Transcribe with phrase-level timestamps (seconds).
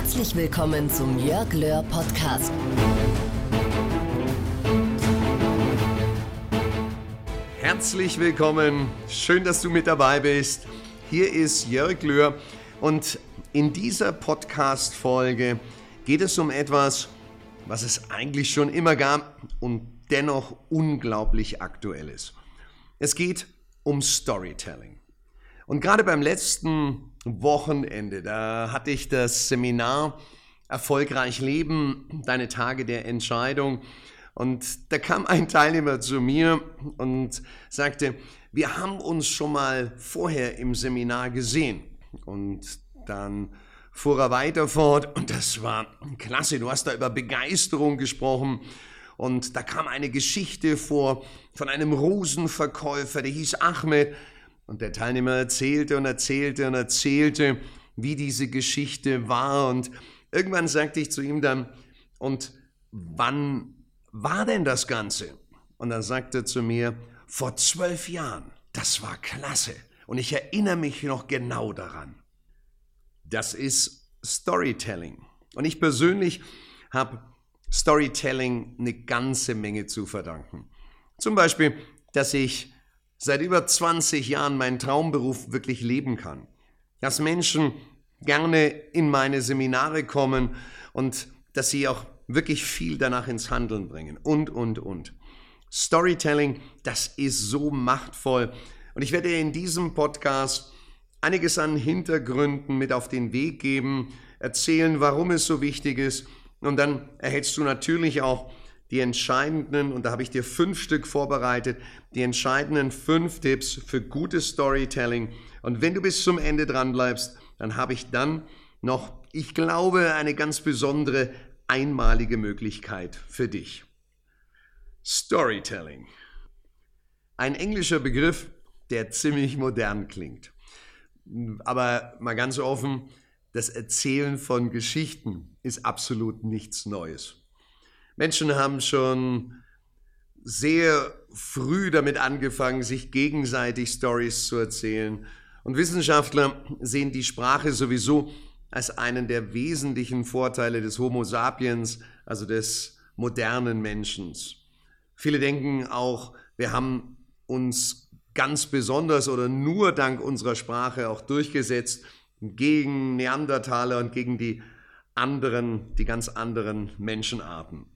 [0.00, 2.50] Herzlich willkommen zum Jörg Löhr Podcast.
[7.58, 8.88] Herzlich willkommen.
[9.08, 10.66] Schön, dass du mit dabei bist.
[11.10, 12.34] Hier ist Jörg Löhr
[12.80, 13.18] und
[13.52, 15.60] in dieser Podcast-Folge
[16.06, 17.08] geht es um etwas,
[17.66, 22.32] was es eigentlich schon immer gab und dennoch unglaublich aktuell ist.
[22.98, 23.46] Es geht
[23.82, 24.98] um Storytelling.
[25.66, 30.18] Und gerade beim letzten Wochenende, da hatte ich das Seminar
[30.68, 33.82] Erfolgreich Leben, deine Tage der Entscheidung.
[34.34, 36.62] Und da kam ein Teilnehmer zu mir
[36.96, 38.14] und sagte,
[38.52, 41.82] wir haben uns schon mal vorher im Seminar gesehen.
[42.24, 43.50] Und dann
[43.90, 45.86] fuhr er weiter fort und das war
[46.18, 46.58] klasse.
[46.58, 48.60] Du hast da über Begeisterung gesprochen
[49.16, 54.14] und da kam eine Geschichte vor von einem Rosenverkäufer, der hieß Ahmed
[54.70, 57.60] und der Teilnehmer erzählte und erzählte und erzählte,
[57.96, 59.68] wie diese Geschichte war.
[59.68, 59.90] Und
[60.30, 61.68] irgendwann sagte ich zu ihm dann,
[62.18, 62.52] und
[62.92, 63.74] wann
[64.12, 65.36] war denn das Ganze?
[65.76, 68.52] Und dann sagte er zu mir, vor zwölf Jahren.
[68.72, 69.74] Das war klasse.
[70.06, 72.14] Und ich erinnere mich noch genau daran.
[73.24, 75.18] Das ist Storytelling.
[75.56, 76.42] Und ich persönlich
[76.92, 77.20] habe
[77.72, 80.70] Storytelling eine ganze Menge zu verdanken.
[81.18, 81.76] Zum Beispiel,
[82.12, 82.72] dass ich
[83.22, 86.46] seit über 20 Jahren meinen Traumberuf wirklich leben kann.
[87.00, 87.72] Dass Menschen
[88.22, 90.56] gerne in meine Seminare kommen
[90.92, 95.14] und dass sie auch wirklich viel danach ins Handeln bringen und, und, und.
[95.70, 98.52] Storytelling, das ist so machtvoll.
[98.94, 100.72] Und ich werde in diesem Podcast
[101.20, 106.26] einiges an Hintergründen mit auf den Weg geben, erzählen, warum es so wichtig ist.
[106.60, 108.50] Und dann erhältst du natürlich auch
[108.90, 111.78] die entscheidenden, und da habe ich dir fünf Stück vorbereitet,
[112.14, 115.32] die entscheidenden fünf Tipps für gutes Storytelling.
[115.62, 118.42] Und wenn du bis zum Ende dran bleibst, dann habe ich dann
[118.80, 121.32] noch, ich glaube, eine ganz besondere,
[121.68, 123.84] einmalige Möglichkeit für dich.
[125.04, 126.06] Storytelling.
[127.36, 128.50] Ein englischer Begriff,
[128.90, 130.52] der ziemlich modern klingt.
[131.64, 133.08] Aber mal ganz offen,
[133.52, 137.39] das Erzählen von Geschichten ist absolut nichts Neues.
[138.20, 139.54] Menschen haben schon
[140.44, 145.24] sehr früh damit angefangen, sich gegenseitig Stories zu erzählen.
[145.64, 148.30] Und Wissenschaftler sehen die Sprache sowieso
[148.70, 154.34] als einen der wesentlichen Vorteile des Homo sapiens, also des modernen Menschen.
[155.16, 157.16] Viele denken auch, wir haben
[157.46, 162.04] uns ganz besonders oder nur dank unserer Sprache auch durchgesetzt
[162.42, 164.60] gegen Neandertaler und gegen die
[165.14, 167.86] anderen, die ganz anderen Menschenarten.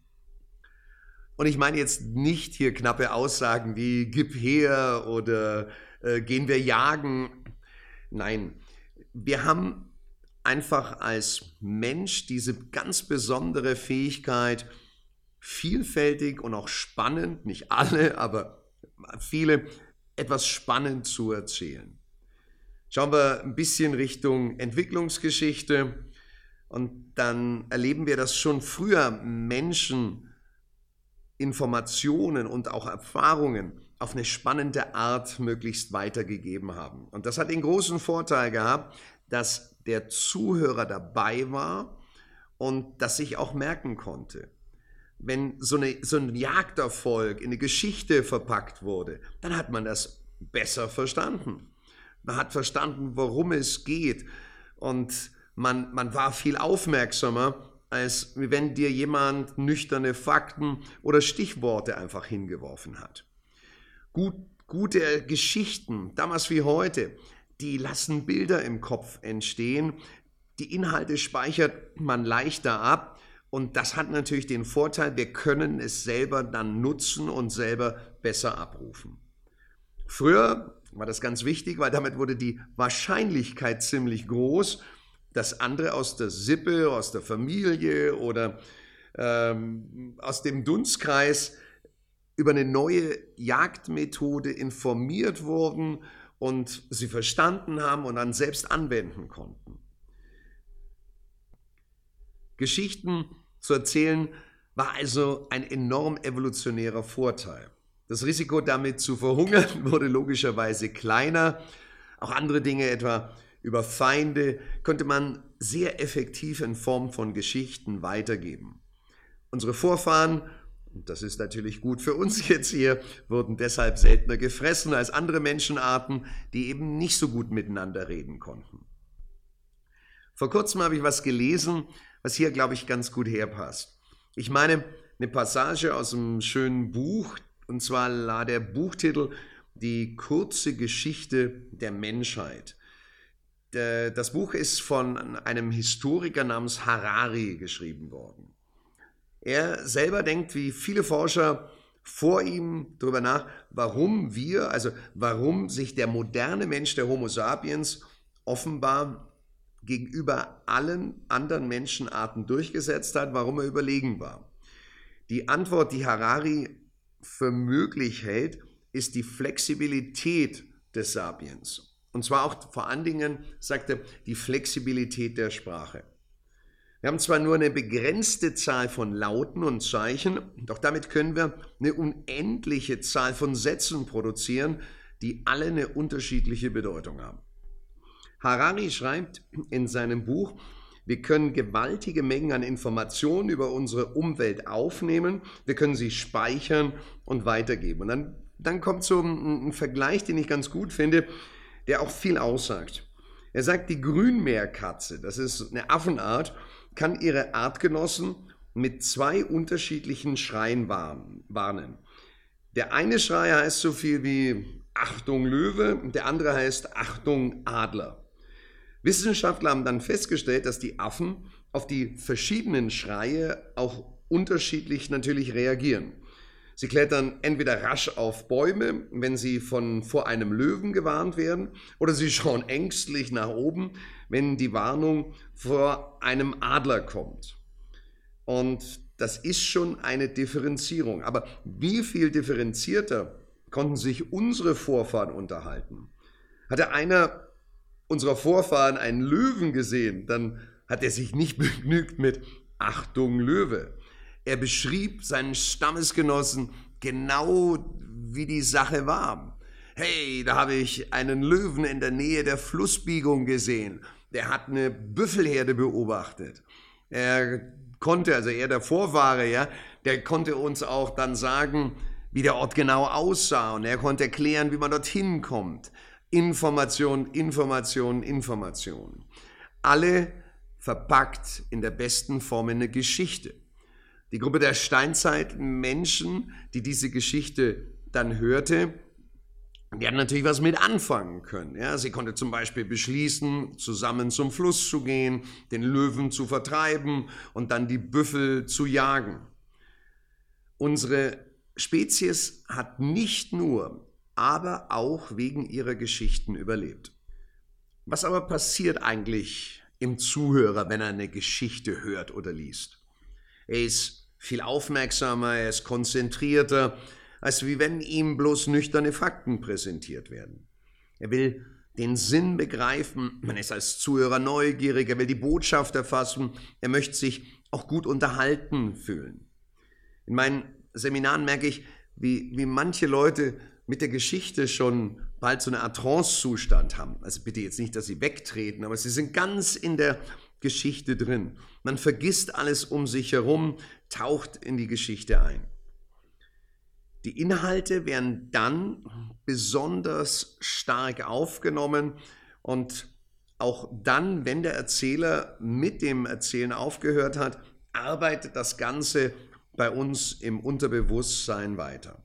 [1.36, 5.68] Und ich meine jetzt nicht hier knappe Aussagen wie gib her oder
[6.00, 7.30] äh, gehen wir jagen.
[8.10, 8.54] Nein,
[9.12, 9.90] wir haben
[10.44, 14.66] einfach als Mensch diese ganz besondere Fähigkeit,
[15.40, 18.64] vielfältig und auch spannend, nicht alle, aber
[19.18, 19.66] viele,
[20.16, 21.98] etwas spannend zu erzählen.
[22.88, 26.06] Schauen wir ein bisschen Richtung Entwicklungsgeschichte
[26.68, 30.33] und dann erleben wir, dass schon früher Menschen
[31.38, 37.08] Informationen und auch Erfahrungen auf eine spannende Art möglichst weitergegeben haben.
[37.10, 38.96] Und das hat den großen Vorteil gehabt,
[39.28, 41.96] dass der Zuhörer dabei war
[42.58, 44.48] und das sich auch merken konnte.
[45.18, 50.24] Wenn so, eine, so ein Jagderfolg in eine Geschichte verpackt wurde, dann hat man das
[50.38, 51.70] besser verstanden.
[52.22, 54.24] Man hat verstanden, worum es geht
[54.76, 62.26] und man, man war viel aufmerksamer als wenn dir jemand nüchterne Fakten oder Stichworte einfach
[62.26, 63.24] hingeworfen hat.
[64.12, 64.34] Gut,
[64.66, 67.16] gute Geschichten, damals wie heute,
[67.60, 69.92] die lassen Bilder im Kopf entstehen.
[70.58, 73.20] Die Inhalte speichert man leichter ab.
[73.48, 78.58] Und das hat natürlich den Vorteil, wir können es selber dann nutzen und selber besser
[78.58, 79.18] abrufen.
[80.08, 84.82] Früher war das ganz wichtig, weil damit wurde die Wahrscheinlichkeit ziemlich groß,
[85.34, 88.58] dass andere aus der Sippe, aus der Familie oder
[89.18, 91.52] ähm, aus dem Dunstkreis
[92.36, 95.98] über eine neue Jagdmethode informiert wurden
[96.38, 99.78] und sie verstanden haben und dann selbst anwenden konnten.
[102.56, 103.24] Geschichten
[103.58, 104.28] zu erzählen
[104.74, 107.70] war also ein enorm evolutionärer Vorteil.
[108.06, 111.60] Das Risiko damit zu verhungern wurde logischerweise kleiner.
[112.18, 118.82] Auch andere Dinge, etwa über Feinde konnte man sehr effektiv in Form von Geschichten weitergeben.
[119.50, 120.42] Unsere Vorfahren,
[120.92, 125.40] und das ist natürlich gut für uns jetzt hier, wurden deshalb seltener gefressen als andere
[125.40, 128.84] Menschenarten, die eben nicht so gut miteinander reden konnten.
[130.34, 131.84] Vor kurzem habe ich was gelesen,
[132.22, 133.98] was hier, glaube ich, ganz gut herpasst.
[134.36, 134.84] Ich meine,
[135.18, 139.30] eine Passage aus einem schönen Buch, und zwar la der Buchtitel
[139.74, 142.76] Die kurze Geschichte der Menschheit.
[143.74, 148.54] Das Buch ist von einem Historiker namens Harari geschrieben worden.
[149.40, 151.70] Er selber denkt, wie viele Forscher
[152.02, 158.02] vor ihm darüber nach, warum wir, also warum sich der moderne Mensch, der Homo sapiens,
[158.44, 159.32] offenbar
[159.82, 164.50] gegenüber allen anderen Menschenarten durchgesetzt hat, warum er überlegen war.
[165.30, 166.68] Die Antwort, die Harari
[167.20, 168.58] für möglich hält,
[168.92, 171.93] ist die Flexibilität des Sapiens.
[172.14, 176.04] Und zwar auch vor allen Dingen, sagt er, die Flexibilität der Sprache.
[177.00, 181.54] Wir haben zwar nur eine begrenzte Zahl von Lauten und Zeichen, doch damit können wir
[181.80, 184.80] eine unendliche Zahl von Sätzen produzieren,
[185.20, 187.40] die alle eine unterschiedliche Bedeutung haben.
[188.40, 190.54] Harari schreibt in seinem Buch,
[191.06, 196.92] wir können gewaltige Mengen an Informationen über unsere Umwelt aufnehmen, wir können sie speichern
[197.24, 198.02] und weitergeben.
[198.02, 201.26] Und dann, dann kommt so ein, ein Vergleich, den ich ganz gut finde,
[201.86, 203.08] der auch viel aussagt.
[203.52, 206.54] Er sagt, die Grünmeerkatze, das ist eine Affenart,
[206.94, 208.34] kann ihre Artgenossen
[208.74, 211.98] mit zwei unterschiedlichen Schreien warnen.
[212.74, 218.24] Der eine Schrei heißt so viel wie Achtung Löwe der andere heißt Achtung Adler.
[219.02, 226.12] Wissenschaftler haben dann festgestellt, dass die Affen auf die verschiedenen Schreie auch unterschiedlich natürlich reagieren.
[226.74, 232.14] Sie klettern entweder rasch auf Bäume, wenn sie von vor einem Löwen gewarnt werden, oder
[232.14, 233.92] sie schauen ängstlich nach oben,
[234.28, 237.56] wenn die Warnung vor einem Adler kommt.
[238.44, 241.22] Und das ist schon eine Differenzierung.
[241.22, 243.38] Aber wie viel differenzierter
[243.70, 246.08] konnten sich unsere Vorfahren unterhalten?
[246.68, 247.48] Hatte einer
[248.08, 252.42] unserer Vorfahren einen Löwen gesehen, dann hat er sich nicht begnügt mit
[252.78, 253.96] Achtung Löwe.
[254.44, 256.70] Er beschrieb seinen Stammesgenossen
[257.00, 257.78] genau,
[258.30, 259.58] wie die Sache war.
[259.94, 264.04] Hey, da habe ich einen Löwen in der Nähe der Flussbiegung gesehen.
[264.32, 266.62] Der hat eine Büffelherde beobachtet.
[267.10, 269.68] Er konnte, also er der Vorfahre, ja,
[270.04, 271.92] der konnte uns auch dann sagen,
[272.32, 275.92] wie der Ort genau aussah und er konnte erklären, wie man dorthin kommt.
[276.30, 279.24] Information, Information, Information.
[279.80, 280.32] Alle
[280.78, 283.54] verpackt in der besten Form in eine Geschichte.
[284.34, 288.92] Die Gruppe der Steinzeitmenschen, die diese Geschichte dann hörte,
[289.96, 291.76] die hat natürlich was mit anfangen können.
[291.76, 297.28] Ja, sie konnte zum Beispiel beschließen, zusammen zum Fluss zu gehen, den Löwen zu vertreiben
[297.52, 299.38] und dann die Büffel zu jagen.
[300.78, 301.38] Unsere
[301.76, 307.12] Spezies hat nicht nur, aber auch wegen ihrer Geschichten überlebt.
[308.04, 312.98] Was aber passiert eigentlich im Zuhörer, wenn er eine Geschichte hört oder liest?
[313.68, 316.98] Er ist viel aufmerksamer, er ist konzentrierter,
[317.40, 320.68] als wie wenn ihm bloß nüchterne Fakten präsentiert werden.
[321.18, 321.64] Er will
[321.96, 326.50] den Sinn begreifen, man ist als Zuhörer neugierig, er will die Botschaft erfassen,
[326.80, 329.48] er möchte sich auch gut unterhalten fühlen.
[330.26, 331.84] In meinen Seminaren merke ich,
[332.16, 337.16] wie, wie manche Leute mit der Geschichte schon bald so eine Art Trance-Zustand haben.
[337.22, 340.18] Also bitte jetzt nicht, dass sie wegtreten, aber sie sind ganz in der
[340.60, 341.58] Geschichte drin.
[341.82, 343.76] Man vergisst alles um sich herum,
[344.14, 345.60] taucht in die Geschichte ein.
[347.24, 349.04] Die Inhalte werden dann
[349.44, 352.12] besonders stark aufgenommen
[352.62, 353.08] und
[353.58, 357.58] auch dann, wenn der Erzähler mit dem Erzählen aufgehört hat,
[357.92, 359.32] arbeitet das Ganze
[359.76, 362.22] bei uns im Unterbewusstsein weiter.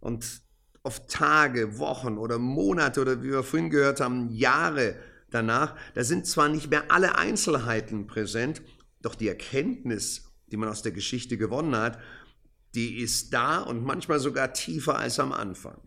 [0.00, 0.42] Und
[0.82, 4.96] auf Tage, Wochen oder Monate oder wie wir vorhin gehört haben, Jahre
[5.30, 8.62] danach, da sind zwar nicht mehr alle Einzelheiten präsent,
[9.00, 11.98] doch die Erkenntnis, die man aus der Geschichte gewonnen hat,
[12.74, 15.80] die ist da und manchmal sogar tiefer als am Anfang.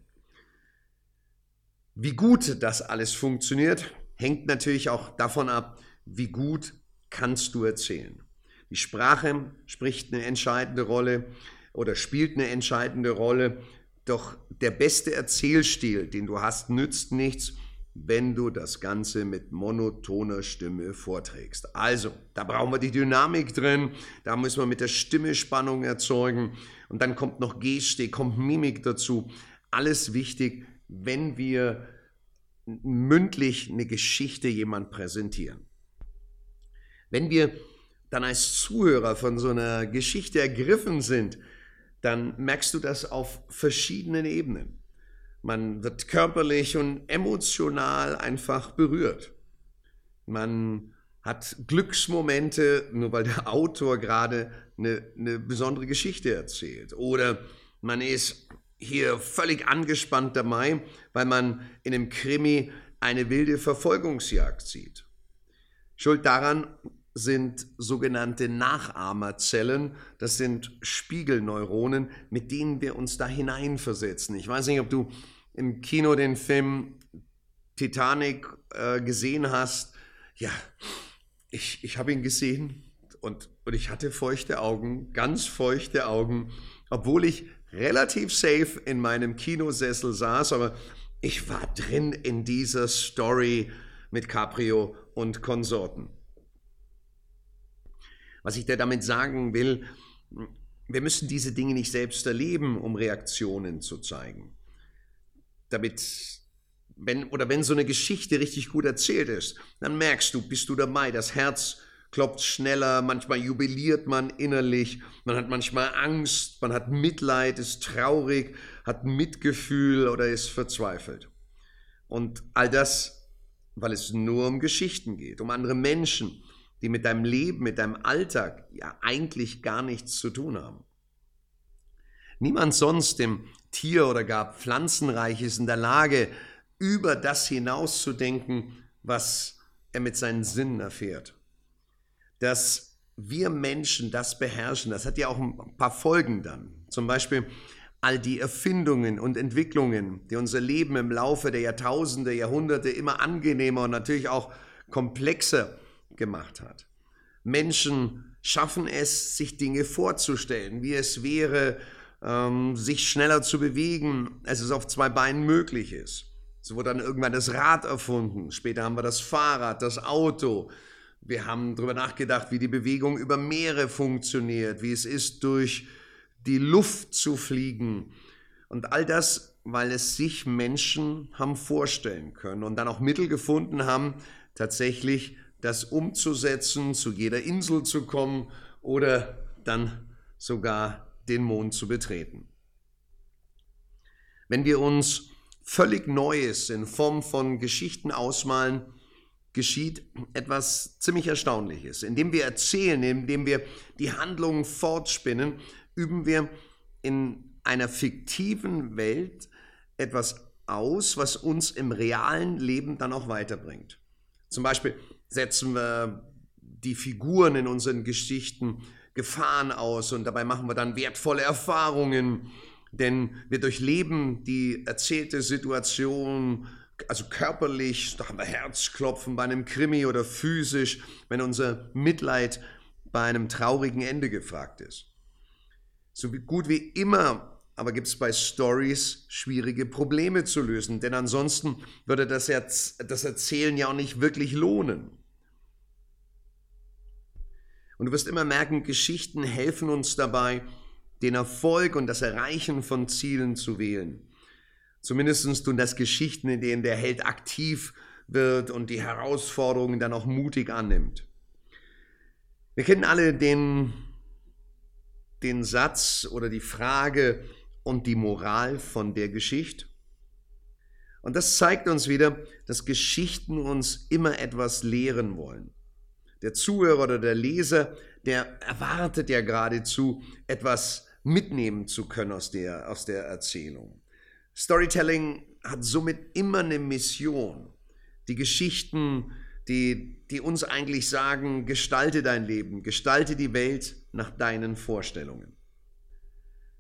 [1.96, 6.74] Wie gut das alles funktioniert, hängt natürlich auch davon ab, wie gut
[7.10, 8.24] kannst du erzählen.
[8.70, 11.26] Die Sprache spricht eine entscheidende Rolle
[11.74, 13.62] oder spielt eine entscheidende Rolle,
[14.06, 17.54] doch der beste Erzählstil, den du hast, nützt nichts,
[17.94, 21.76] wenn du das Ganze mit monotoner Stimme vorträgst.
[21.76, 23.92] Also, da brauchen wir die Dynamik drin,
[24.24, 26.58] da müssen wir mit der Stimme Spannung erzeugen
[26.90, 29.30] und dann kommt noch Geste, kommt Mimik dazu.
[29.72, 31.88] Alles wichtig, wenn wir
[32.66, 35.66] mündlich eine Geschichte jemand präsentieren.
[37.10, 37.52] Wenn wir
[38.10, 41.38] dann als Zuhörer von so einer Geschichte ergriffen sind,
[42.02, 44.81] dann merkst du das auf verschiedenen Ebenen.
[45.42, 49.34] Man wird körperlich und emotional einfach berührt.
[50.26, 56.94] Man hat Glücksmomente, nur weil der Autor gerade eine, eine besondere Geschichte erzählt.
[56.94, 57.40] Oder
[57.82, 60.82] man ist hier völlig angespannt dabei,
[61.14, 65.06] weil man in einem Krimi eine wilde Verfolgungsjagd sieht.
[65.96, 66.68] Schuld daran
[67.14, 69.96] sind sogenannte Nachahmerzellen.
[70.18, 74.36] Das sind Spiegelneuronen, mit denen wir uns da hineinversetzen.
[74.36, 75.10] Ich weiß nicht, ob du
[75.54, 76.96] im Kino den Film
[77.76, 79.94] Titanic äh, gesehen hast.
[80.36, 80.52] Ja,
[81.50, 82.84] ich, ich habe ihn gesehen
[83.20, 86.52] und, und ich hatte feuchte Augen, ganz feuchte Augen,
[86.90, 90.76] obwohl ich relativ safe in meinem Kinosessel saß, aber
[91.22, 93.72] ich war drin in dieser Story
[94.10, 96.10] mit Caprio und Konsorten.
[98.44, 99.86] Was ich dir damit sagen will,
[100.88, 104.56] wir müssen diese Dinge nicht selbst erleben, um Reaktionen zu zeigen.
[105.70, 106.42] Damit,
[106.96, 110.76] wenn, oder wenn so eine Geschichte richtig gut erzählt ist, dann merkst du, bist du
[110.76, 111.78] dabei, das Herz
[112.12, 118.56] klopft schneller, manchmal jubiliert man innerlich, man hat manchmal Angst, man hat Mitleid, ist traurig,
[118.84, 121.30] hat Mitgefühl oder ist verzweifelt.
[122.08, 123.30] Und all das,
[123.76, 126.44] weil es nur um Geschichten geht, um andere Menschen,
[126.82, 130.84] die mit deinem Leben, mit deinem Alltag ja eigentlich gar nichts zu tun haben.
[132.40, 136.28] Niemand sonst im Tier- oder gar Pflanzenreich ist in der Lage,
[136.80, 139.60] über das hinauszudenken, was
[139.92, 141.36] er mit seinen Sinnen erfährt.
[142.40, 146.86] Dass wir Menschen das beherrschen, das hat ja auch ein paar Folgen dann.
[146.90, 147.46] Zum Beispiel
[148.02, 153.84] all die Erfindungen und Entwicklungen, die unser Leben im Laufe der Jahrtausende, Jahrhunderte immer angenehmer
[153.84, 154.52] und natürlich auch
[154.90, 155.78] komplexer
[156.18, 156.88] gemacht hat.
[157.44, 161.78] Menschen schaffen es, sich Dinge vorzustellen, wie es wäre,
[162.22, 166.26] ähm, sich schneller zu bewegen, als es auf zwei Beinen möglich ist.
[166.62, 170.70] So wurde dann irgendwann das Rad erfunden, später haben wir das Fahrrad, das Auto.
[171.22, 175.88] Wir haben darüber nachgedacht, wie die Bewegung über Meere funktioniert, wie es ist, durch
[176.46, 178.14] die Luft zu fliegen.
[178.70, 183.86] Und all das, weil es sich Menschen haben vorstellen können und dann auch Mittel gefunden
[183.86, 184.16] haben,
[184.56, 188.52] tatsächlich das umzusetzen, zu jeder Insel zu kommen
[188.82, 192.48] oder dann sogar den Mond zu betreten.
[194.48, 195.30] Wenn wir uns
[195.62, 198.86] völlig Neues in Form von Geschichten ausmalen,
[199.54, 200.04] geschieht
[200.34, 202.04] etwas ziemlich Erstaunliches.
[202.04, 203.62] Indem wir erzählen, indem wir
[204.00, 205.60] die Handlungen fortspinnen,
[205.96, 206.50] üben wir
[207.02, 209.50] in einer fiktiven Welt
[209.98, 214.00] etwas aus, was uns im realen Leben dann auch weiterbringt.
[214.50, 214.96] Zum Beispiel
[215.32, 216.24] setzen wir
[216.62, 218.84] die Figuren in unseren Geschichten
[219.14, 222.52] Gefahren aus und dabei machen wir dann wertvolle Erfahrungen,
[222.92, 226.68] denn wir durchleben die erzählte Situation,
[227.08, 232.62] also körperlich, da haben wir Herzklopfen bei einem Krimi oder physisch, wenn unser Mitleid
[233.12, 235.08] bei einem traurigen Ende gefragt ist.
[236.14, 241.78] So gut wie immer aber gibt es bei Stories schwierige Probleme zu lösen, denn ansonsten
[242.06, 245.10] würde das, das Erzählen ja auch nicht wirklich lohnen.
[248.02, 250.64] Und du wirst immer merken, Geschichten helfen uns dabei,
[251.22, 254.28] den Erfolg und das Erreichen von Zielen zu wählen.
[255.02, 257.94] Zumindest tun das Geschichten, in denen der Held aktiv
[258.26, 261.28] wird und die Herausforderungen dann auch mutig annimmt.
[262.74, 263.94] Wir kennen alle den,
[265.44, 267.44] den Satz oder die Frage
[267.84, 269.86] und die Moral von der Geschichte.
[271.22, 275.72] Und das zeigt uns wieder, dass Geschichten uns immer etwas lehren wollen.
[276.42, 277.96] Der Zuhörer oder der Leser,
[278.26, 284.02] der erwartet ja geradezu, etwas mitnehmen zu können aus der, aus der Erzählung.
[284.56, 287.72] Storytelling hat somit immer eine Mission.
[288.28, 289.32] Die Geschichten,
[289.68, 295.56] die, die uns eigentlich sagen, gestalte dein Leben, gestalte die Welt nach deinen Vorstellungen.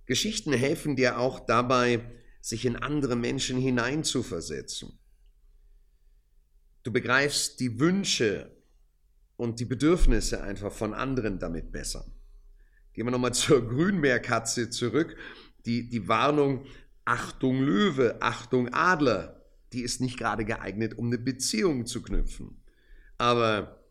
[0.05, 2.01] Geschichten helfen dir auch dabei,
[2.41, 4.97] sich in andere Menschen hineinzuversetzen.
[6.83, 8.51] Du begreifst die Wünsche
[9.41, 12.05] und die Bedürfnisse einfach von anderen damit besser.
[12.93, 15.15] Gehen wir nochmal zur Grünmeerkatze zurück.
[15.65, 16.63] Die, die Warnung,
[17.05, 19.41] Achtung Löwe, Achtung Adler,
[19.73, 22.61] die ist nicht gerade geeignet, um eine Beziehung zu knüpfen.
[23.17, 23.83] Aber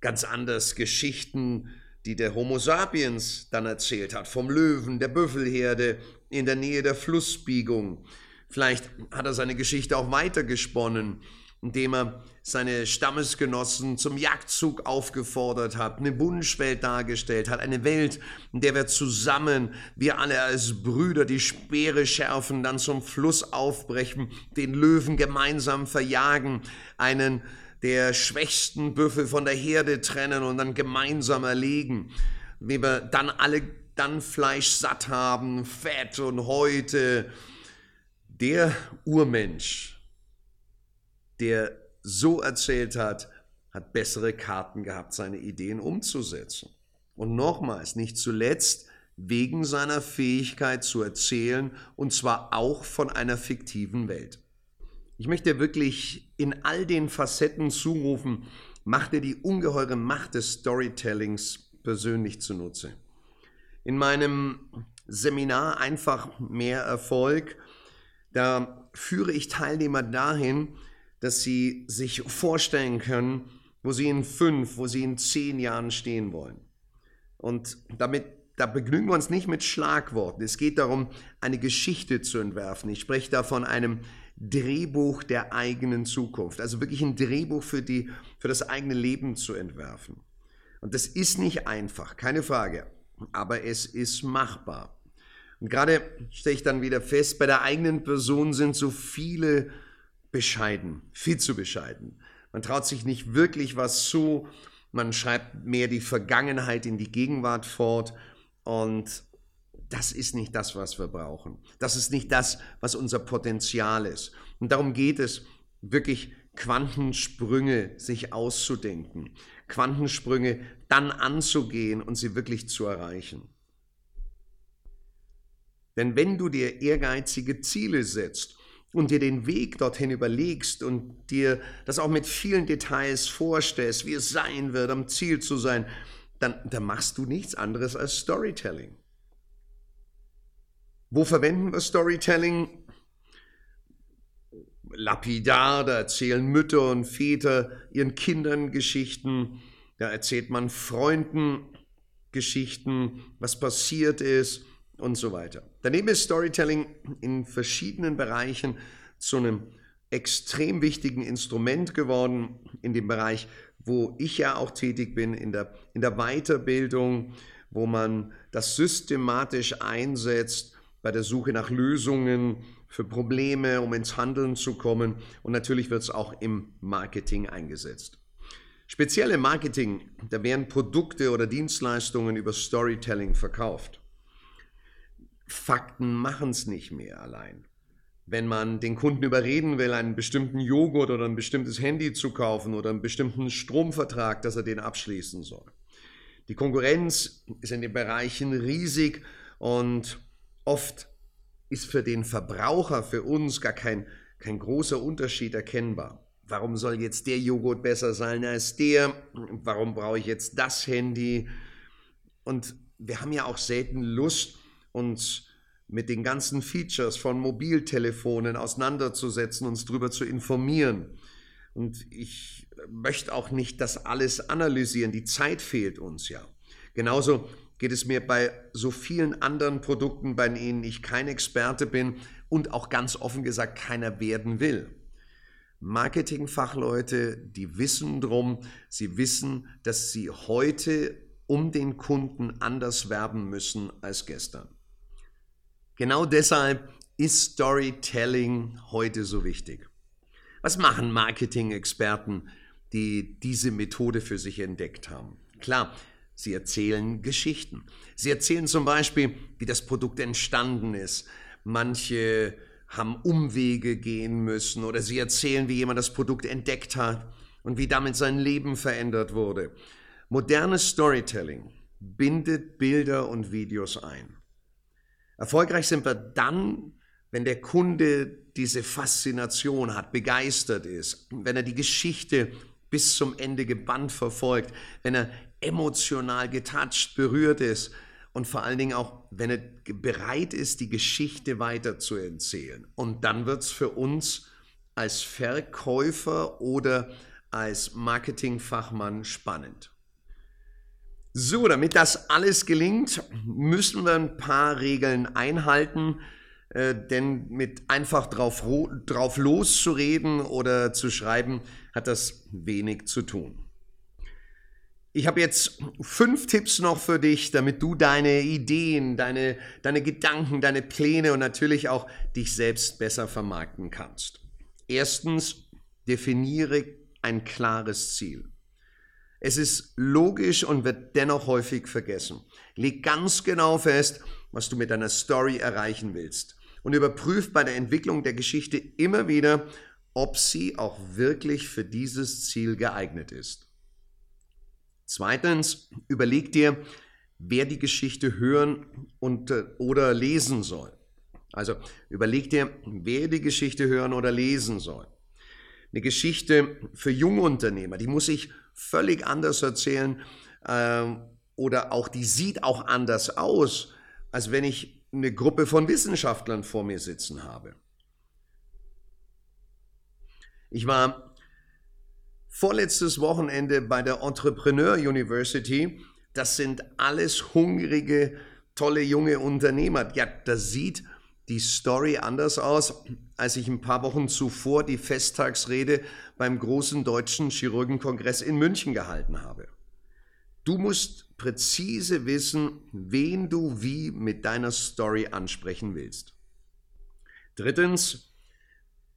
[0.00, 1.68] ganz anders Geschichten,
[2.04, 6.94] die der Homo sapiens dann erzählt hat, vom Löwen, der Büffelherde in der Nähe der
[6.94, 8.04] Flussbiegung.
[8.48, 11.22] Vielleicht hat er seine Geschichte auch weitergesponnen
[11.62, 18.20] indem er seine Stammesgenossen zum Jagdzug aufgefordert hat, eine Wunschwelt dargestellt hat, eine Welt,
[18.52, 24.30] in der wir zusammen, wir alle als Brüder, die Speere schärfen, dann zum Fluss aufbrechen,
[24.56, 26.62] den Löwen gemeinsam verjagen,
[26.98, 27.42] einen
[27.82, 32.10] der schwächsten Büffel von der Herde trennen und dann gemeinsam erlegen.
[32.60, 33.62] Wie wir dann alle
[33.96, 37.32] dann Fleisch satt haben, Fett und Häute.
[38.28, 39.95] Der Urmensch,
[41.40, 43.28] der so erzählt hat,
[43.70, 46.70] hat bessere Karten gehabt, seine Ideen umzusetzen.
[47.14, 54.08] Und nochmals, nicht zuletzt wegen seiner Fähigkeit zu erzählen, und zwar auch von einer fiktiven
[54.08, 54.38] Welt.
[55.18, 58.46] Ich möchte wirklich in all den Facetten zurufen,
[58.84, 62.92] mach dir die ungeheure Macht des Storytellings persönlich zunutze.
[63.84, 64.60] In meinem
[65.06, 67.56] Seminar Einfach mehr Erfolg,
[68.32, 70.76] da führe ich Teilnehmer dahin,
[71.26, 73.50] dass sie sich vorstellen können,
[73.82, 76.60] wo sie in fünf, wo sie in zehn Jahren stehen wollen.
[77.36, 80.44] Und damit, da begnügen wir uns nicht mit Schlagworten.
[80.44, 81.08] Es geht darum,
[81.40, 82.88] eine Geschichte zu entwerfen.
[82.90, 84.00] Ich spreche da von einem
[84.36, 86.60] Drehbuch der eigenen Zukunft.
[86.60, 90.20] Also wirklich ein Drehbuch für, die, für das eigene Leben zu entwerfen.
[90.80, 92.86] Und das ist nicht einfach, keine Frage.
[93.32, 94.96] Aber es ist machbar.
[95.58, 99.72] Und gerade stelle ich dann wieder fest, bei der eigenen Person sind so viele
[100.30, 102.20] bescheiden, viel zu bescheiden.
[102.52, 104.46] Man traut sich nicht wirklich was zu
[104.96, 108.14] man schreibt mehr die Vergangenheit in die Gegenwart fort
[108.64, 109.24] und
[109.90, 111.58] das ist nicht das, was wir brauchen.
[111.78, 114.32] Das ist nicht das, was unser Potenzial ist.
[114.58, 115.42] Und darum geht es,
[115.82, 119.36] wirklich Quantensprünge sich auszudenken,
[119.68, 123.48] Quantensprünge dann anzugehen und sie wirklich zu erreichen.
[125.96, 128.55] Denn wenn du dir ehrgeizige Ziele setzt
[128.96, 134.14] und dir den Weg dorthin überlegst und dir das auch mit vielen Details vorstellst, wie
[134.14, 135.86] es sein wird, am Ziel zu sein,
[136.38, 138.96] dann, dann machst du nichts anderes als Storytelling.
[141.10, 142.68] Wo verwenden wir Storytelling?
[144.90, 149.60] Lapidar, da erzählen Mütter und Väter ihren Kindern Geschichten,
[149.98, 151.66] da erzählt man Freunden
[152.32, 154.64] Geschichten, was passiert ist
[154.98, 155.62] und so weiter.
[155.86, 156.86] Daneben ist Storytelling
[157.20, 158.76] in verschiedenen Bereichen
[159.18, 159.68] zu einem
[160.10, 163.46] extrem wichtigen Instrument geworden, in dem Bereich,
[163.78, 167.34] wo ich ja auch tätig bin, in der, in der Weiterbildung,
[167.70, 174.56] wo man das systematisch einsetzt bei der Suche nach Lösungen für Probleme, um ins Handeln
[174.56, 175.14] zu kommen.
[175.44, 178.18] Und natürlich wird es auch im Marketing eingesetzt.
[178.88, 184.00] Speziell im Marketing, da werden Produkte oder Dienstleistungen über Storytelling verkauft.
[185.46, 187.66] Fakten machen es nicht mehr allein.
[188.26, 192.74] Wenn man den Kunden überreden will, einen bestimmten Joghurt oder ein bestimmtes Handy zu kaufen
[192.74, 195.70] oder einen bestimmten Stromvertrag, dass er den abschließen soll.
[196.48, 199.22] Die Konkurrenz ist in den Bereichen riesig
[199.58, 200.18] und
[200.64, 201.08] oft
[201.68, 204.06] ist für den Verbraucher, für uns gar kein,
[204.38, 206.24] kein großer Unterschied erkennbar.
[206.42, 209.14] Warum soll jetzt der Joghurt besser sein als der?
[209.32, 211.48] Warum brauche ich jetzt das Handy?
[212.44, 214.55] Und wir haben ja auch selten Lust,
[214.96, 215.46] uns
[215.88, 221.10] mit den ganzen Features von Mobiltelefonen auseinanderzusetzen, uns darüber zu informieren.
[221.74, 225.12] Und ich möchte auch nicht das alles analysieren.
[225.12, 226.44] Die Zeit fehlt uns ja.
[226.94, 232.16] Genauso geht es mir bei so vielen anderen Produkten, bei denen ich kein Experte bin
[232.48, 234.88] und auch ganz offen gesagt keiner werden will.
[235.80, 241.14] Marketingfachleute, die wissen drum, sie wissen, dass sie heute
[241.46, 244.68] um den Kunden anders werben müssen als gestern.
[245.96, 249.88] Genau deshalb ist Storytelling heute so wichtig.
[250.60, 252.48] Was machen Marketing-Experten,
[252.92, 255.38] die diese Methode für sich entdeckt haben?
[255.58, 255.96] Klar,
[256.34, 257.84] sie erzählen Geschichten.
[258.14, 261.26] Sie erzählen zum Beispiel, wie das Produkt entstanden ist.
[261.64, 267.26] Manche haben Umwege gehen müssen oder sie erzählen, wie jemand das Produkt entdeckt hat
[267.62, 269.72] und wie damit sein Leben verändert wurde.
[270.28, 274.36] Modernes Storytelling bindet Bilder und Videos ein.
[275.36, 276.92] Erfolgreich sind wir dann,
[277.30, 282.52] wenn der Kunde diese Faszination hat, begeistert ist, wenn er die Geschichte
[282.88, 284.72] bis zum Ende gebannt verfolgt,
[285.02, 287.90] wenn er emotional getoucht, berührt ist
[288.32, 289.58] und vor allen Dingen auch, wenn er
[289.94, 292.86] bereit ist, die Geschichte weiter zu erzählen.
[292.94, 294.46] Und dann wird es für uns
[294.94, 297.10] als Verkäufer oder
[297.50, 299.90] als Marketingfachmann spannend.
[301.38, 306.18] So, damit das alles gelingt, müssen wir ein paar Regeln einhalten,
[306.70, 308.64] äh, denn mit einfach drauf,
[309.04, 311.60] drauf loszureden oder zu schreiben,
[311.94, 313.66] hat das wenig zu tun.
[315.12, 320.62] Ich habe jetzt fünf Tipps noch für dich, damit du deine Ideen, deine, deine Gedanken,
[320.62, 324.40] deine Pläne und natürlich auch dich selbst besser vermarkten kannst.
[324.88, 325.68] Erstens,
[326.08, 326.86] definiere
[327.20, 328.55] ein klares Ziel.
[329.40, 332.40] Es ist logisch und wird dennoch häufig vergessen.
[332.74, 334.20] Leg ganz genau fest,
[334.52, 339.28] was du mit deiner Story erreichen willst und überprüf bei der Entwicklung der Geschichte immer
[339.28, 339.66] wieder,
[340.14, 343.68] ob sie auch wirklich für dieses Ziel geeignet ist.
[345.04, 346.82] Zweitens, überleg dir,
[347.38, 348.86] wer die Geschichte hören
[349.18, 350.92] und, äh, oder lesen soll.
[351.52, 351.76] Also
[352.08, 355.06] überleg dir, wer die Geschichte hören oder lesen soll.
[355.92, 360.22] Eine Geschichte für Jungunternehmer, die muss ich völlig anders erzählen
[360.64, 361.04] äh,
[361.56, 363.94] oder auch die sieht auch anders aus,
[364.30, 367.74] als wenn ich eine Gruppe von Wissenschaftlern vor mir sitzen habe.
[370.70, 371.34] Ich war
[372.48, 376.00] vorletztes Wochenende bei der Entrepreneur University.
[376.34, 378.36] Das sind alles hungrige,
[378.74, 380.14] tolle junge Unternehmer.
[380.14, 381.02] Ja, das sieht
[381.48, 383.04] die Story anders aus,
[383.36, 386.02] als ich ein paar Wochen zuvor die Festtagsrede
[386.36, 389.68] beim großen deutschen Chirurgenkongress in München gehalten habe.
[390.64, 396.34] Du musst präzise wissen, wen du wie mit deiner Story ansprechen willst.
[397.54, 398.34] Drittens,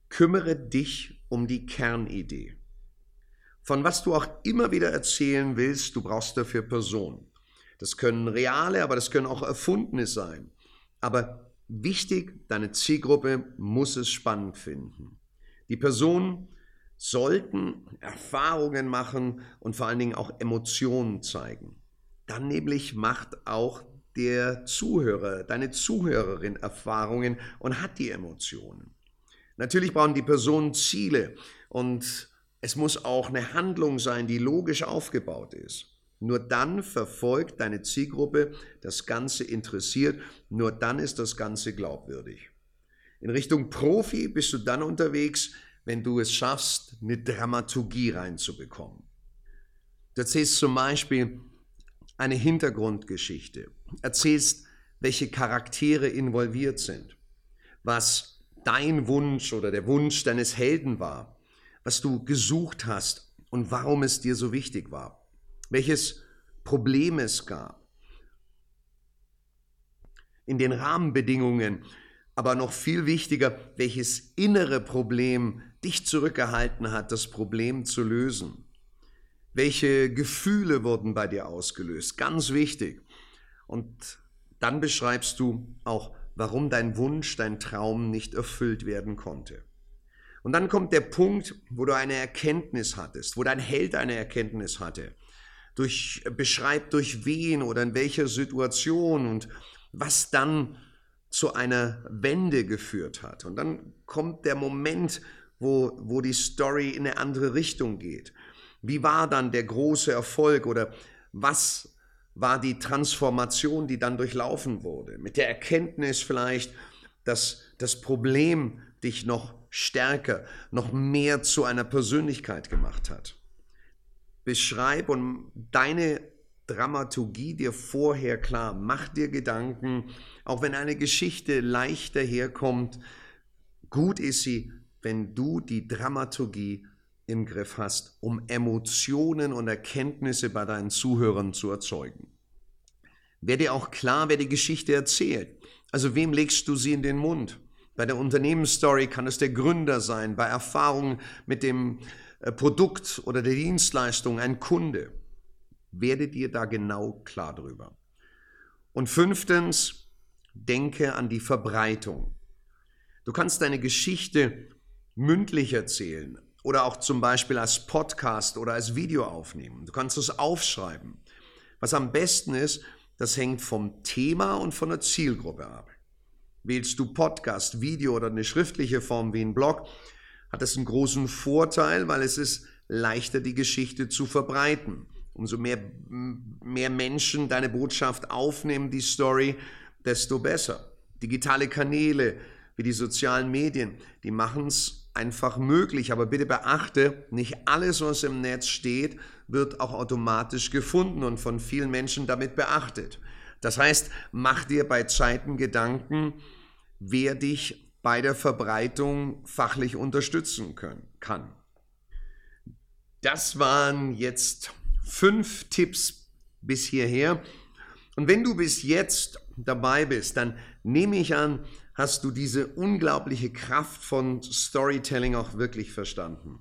[0.08, 2.56] kümmere dich um die Kernidee.
[3.62, 7.26] Von was du auch immer wieder erzählen willst, du brauchst dafür Personen.
[7.78, 10.50] Das können reale, aber das können auch erfundene sein.
[11.00, 15.20] Aber Wichtig, deine Zielgruppe muss es spannend finden.
[15.68, 16.48] Die Personen
[16.96, 21.76] sollten Erfahrungen machen und vor allen Dingen auch Emotionen zeigen.
[22.26, 23.84] Dann nämlich macht auch
[24.16, 28.96] der Zuhörer, deine Zuhörerin Erfahrungen und hat die Emotionen.
[29.56, 31.36] Natürlich brauchen die Personen Ziele
[31.68, 32.30] und
[32.60, 35.99] es muss auch eine Handlung sein, die logisch aufgebaut ist.
[36.22, 38.52] Nur dann verfolgt deine Zielgruppe
[38.82, 42.50] das Ganze interessiert, nur dann ist das Ganze glaubwürdig.
[43.20, 45.52] In Richtung Profi bist du dann unterwegs,
[45.86, 49.02] wenn du es schaffst, eine Dramaturgie reinzubekommen.
[50.14, 51.40] Du erzählst zum Beispiel
[52.18, 53.70] eine Hintergrundgeschichte,
[54.02, 54.66] erzählst,
[55.00, 57.16] welche Charaktere involviert sind,
[57.82, 61.40] was dein Wunsch oder der Wunsch deines Helden war,
[61.82, 65.19] was du gesucht hast und warum es dir so wichtig war
[65.70, 66.22] welches
[66.64, 67.80] Problem es gab.
[70.44, 71.84] In den Rahmenbedingungen,
[72.34, 78.64] aber noch viel wichtiger, welches innere Problem dich zurückgehalten hat, das Problem zu lösen.
[79.54, 82.16] Welche Gefühle wurden bei dir ausgelöst?
[82.16, 83.02] Ganz wichtig.
[83.66, 84.18] Und
[84.58, 89.64] dann beschreibst du auch, warum dein Wunsch, dein Traum nicht erfüllt werden konnte.
[90.42, 94.80] Und dann kommt der Punkt, wo du eine Erkenntnis hattest, wo dein Held eine Erkenntnis
[94.80, 95.14] hatte
[95.74, 99.48] durch, beschreibt durch wen oder in welcher Situation und
[99.92, 100.76] was dann
[101.30, 103.44] zu einer Wende geführt hat.
[103.44, 105.20] Und dann kommt der Moment,
[105.58, 108.32] wo, wo die Story in eine andere Richtung geht.
[108.82, 110.92] Wie war dann der große Erfolg oder
[111.32, 111.94] was
[112.34, 115.18] war die Transformation, die dann durchlaufen wurde?
[115.18, 116.72] Mit der Erkenntnis vielleicht,
[117.24, 123.39] dass das Problem dich noch stärker, noch mehr zu einer Persönlichkeit gemacht hat
[124.44, 126.20] beschreib und deine
[126.66, 128.74] Dramaturgie dir vorher klar.
[128.74, 130.04] Mach dir Gedanken,
[130.44, 133.00] auch wenn eine Geschichte leicht daherkommt.
[133.90, 134.72] Gut ist sie,
[135.02, 136.86] wenn du die Dramaturgie
[137.26, 142.28] im Griff hast, um Emotionen und Erkenntnisse bei deinen Zuhörern zu erzeugen.
[143.40, 145.48] Werde auch klar, wer die Geschichte erzählt.
[145.92, 147.58] Also wem legst du sie in den Mund?
[147.96, 151.98] Bei der Unternehmensstory kann es der Gründer sein, bei Erfahrungen mit dem
[152.40, 155.12] Produkt oder der Dienstleistung, ein Kunde.
[155.92, 157.96] Werde dir da genau klar drüber.
[158.92, 160.08] Und fünftens,
[160.54, 162.34] denke an die Verbreitung.
[163.24, 164.68] Du kannst deine Geschichte
[165.14, 169.84] mündlich erzählen oder auch zum Beispiel als Podcast oder als Video aufnehmen.
[169.86, 171.22] Du kannst es aufschreiben.
[171.78, 172.82] Was am besten ist,
[173.18, 175.90] das hängt vom Thema und von der Zielgruppe ab.
[176.62, 179.86] Wählst du Podcast, Video oder eine schriftliche Form wie ein Blog,
[180.50, 185.06] hat es einen großen Vorteil, weil es ist leichter, die Geschichte zu verbreiten.
[185.32, 189.56] Umso mehr, mehr Menschen deine Botschaft aufnehmen, die Story,
[190.04, 190.92] desto besser.
[191.22, 192.36] Digitale Kanäle
[192.76, 196.12] wie die sozialen Medien, die machen es einfach möglich.
[196.12, 201.60] Aber bitte beachte, nicht alles, was im Netz steht, wird auch automatisch gefunden und von
[201.60, 203.20] vielen Menschen damit beachtet.
[203.60, 206.34] Das heißt, mach dir bei Zeiten Gedanken,
[206.98, 211.52] wer dich bei der Verbreitung fachlich unterstützen können, kann.
[213.20, 214.72] Das waren jetzt
[215.04, 216.30] fünf Tipps
[216.62, 217.42] bis hierher.
[218.16, 221.60] Und wenn du bis jetzt dabei bist, dann nehme ich an,
[221.94, 226.60] hast du diese unglaubliche Kraft von Storytelling auch wirklich verstanden.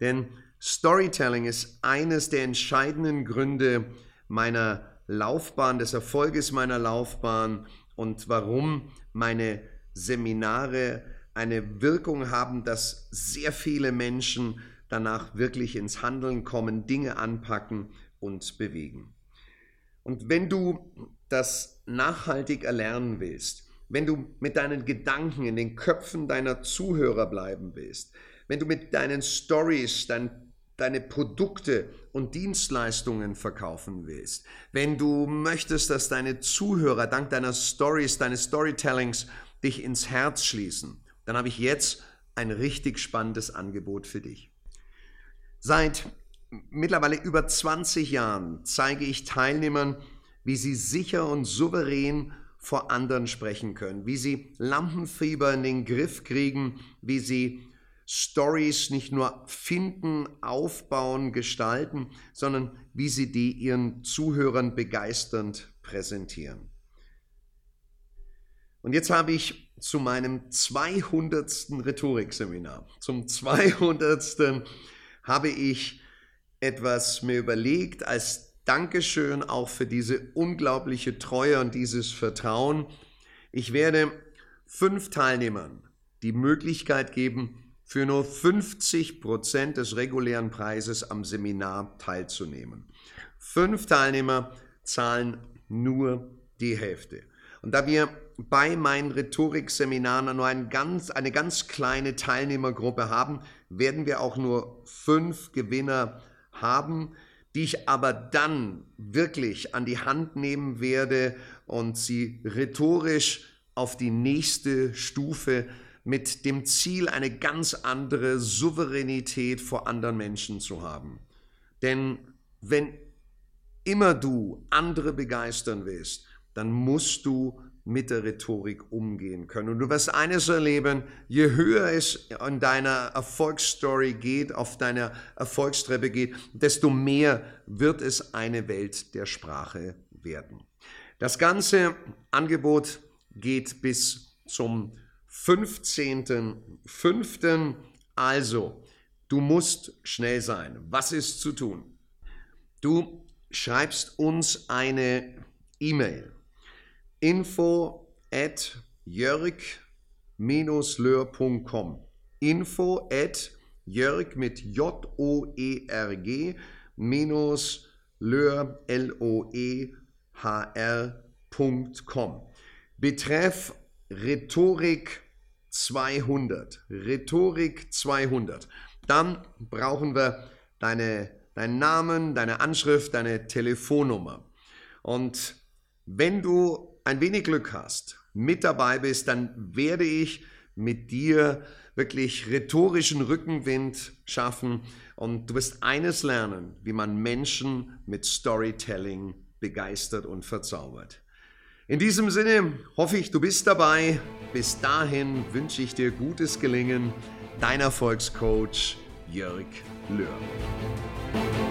[0.00, 0.28] Denn
[0.60, 3.86] Storytelling ist eines der entscheidenden Gründe
[4.28, 9.62] meiner Laufbahn, des Erfolges meiner Laufbahn und warum meine
[9.96, 17.90] Seminare eine Wirkung haben, dass sehr viele Menschen danach wirklich ins Handeln kommen, Dinge anpacken
[18.20, 19.14] und bewegen.
[20.02, 20.92] Und wenn du
[21.28, 27.72] das nachhaltig erlernen willst, wenn du mit deinen Gedanken in den Köpfen deiner Zuhörer bleiben
[27.74, 28.12] willst,
[28.48, 35.90] wenn du mit deinen Stories dein, deine Produkte und Dienstleistungen verkaufen willst, wenn du möchtest,
[35.90, 39.26] dass deine Zuhörer dank deiner Stories, deines Storytellings
[39.62, 44.50] dich ins Herz schließen, dann habe ich jetzt ein richtig spannendes Angebot für dich.
[45.58, 46.06] Seit
[46.70, 49.96] mittlerweile über 20 Jahren zeige ich Teilnehmern,
[50.44, 56.24] wie sie sicher und souverän vor anderen sprechen können, wie sie Lampenfieber in den Griff
[56.24, 57.62] kriegen, wie sie
[58.06, 66.70] Stories nicht nur finden, aufbauen, gestalten, sondern wie sie die ihren Zuhörern begeisternd präsentieren.
[68.86, 71.72] Und jetzt habe ich zu meinem 200.
[71.84, 74.62] Rhetorikseminar, zum 200.
[75.24, 76.00] habe ich
[76.60, 82.86] etwas mir überlegt als Dankeschön auch für diese unglaubliche Treue und dieses Vertrauen.
[83.50, 84.12] Ich werde
[84.66, 85.82] fünf Teilnehmern
[86.22, 92.84] die Möglichkeit geben, für nur 50 Prozent des regulären Preises am Seminar teilzunehmen.
[93.36, 94.52] Fünf Teilnehmer
[94.84, 97.24] zahlen nur die Hälfte.
[97.62, 104.06] Und da wir bei meinen Rhetorikseminaren nur ein ganz, eine ganz kleine Teilnehmergruppe haben, werden
[104.06, 106.20] wir auch nur fünf Gewinner
[106.52, 107.12] haben,
[107.54, 114.10] die ich aber dann wirklich an die Hand nehmen werde und sie rhetorisch auf die
[114.10, 115.66] nächste Stufe
[116.04, 121.18] mit dem Ziel, eine ganz andere Souveränität vor anderen Menschen zu haben.
[121.82, 122.18] Denn
[122.60, 122.94] wenn
[123.84, 129.68] immer du andere begeistern willst, dann musst du mit der Rhetorik umgehen können.
[129.68, 136.10] Und du wirst eines erleben, je höher es in deiner Erfolgsstory geht, auf deiner Erfolgstreppe
[136.10, 140.64] geht, desto mehr wird es eine Welt der Sprache werden.
[141.18, 141.94] Das ganze
[142.32, 142.98] Angebot
[143.34, 144.98] geht bis zum
[145.30, 147.74] 15.05.
[148.16, 148.82] Also,
[149.28, 150.80] du musst schnell sein.
[150.90, 151.96] Was ist zu tun?
[152.80, 155.36] Du schreibst uns eine
[155.78, 156.35] E-Mail.
[157.20, 158.76] Info at
[159.06, 161.98] jörg-löhr.com
[162.40, 163.50] Info at
[163.86, 166.54] jörg mit J-O-E-R-G
[166.96, 169.96] minus löhr L-O-E-H-R.com
[172.98, 173.74] Betreff
[174.10, 175.22] Rhetorik
[175.70, 176.84] 200.
[176.90, 178.68] Rhetorik 200.
[179.06, 180.48] Dann brauchen wir
[180.78, 184.44] deine, deinen Namen, deine Anschrift, deine Telefonnummer.
[185.02, 185.56] Und
[186.06, 191.64] wenn du ein wenig Glück hast, mit dabei bist, dann werde ich mit dir
[191.94, 194.82] wirklich rhetorischen Rückenwind schaffen
[195.14, 201.20] und du wirst eines lernen, wie man Menschen mit Storytelling begeistert und verzaubert.
[201.86, 204.20] In diesem Sinne hoffe ich, du bist dabei.
[204.52, 207.12] Bis dahin wünsche ich dir gutes Gelingen.
[207.60, 208.96] Dein Erfolgscoach
[209.32, 209.66] Jörg
[210.08, 211.65] Löhr.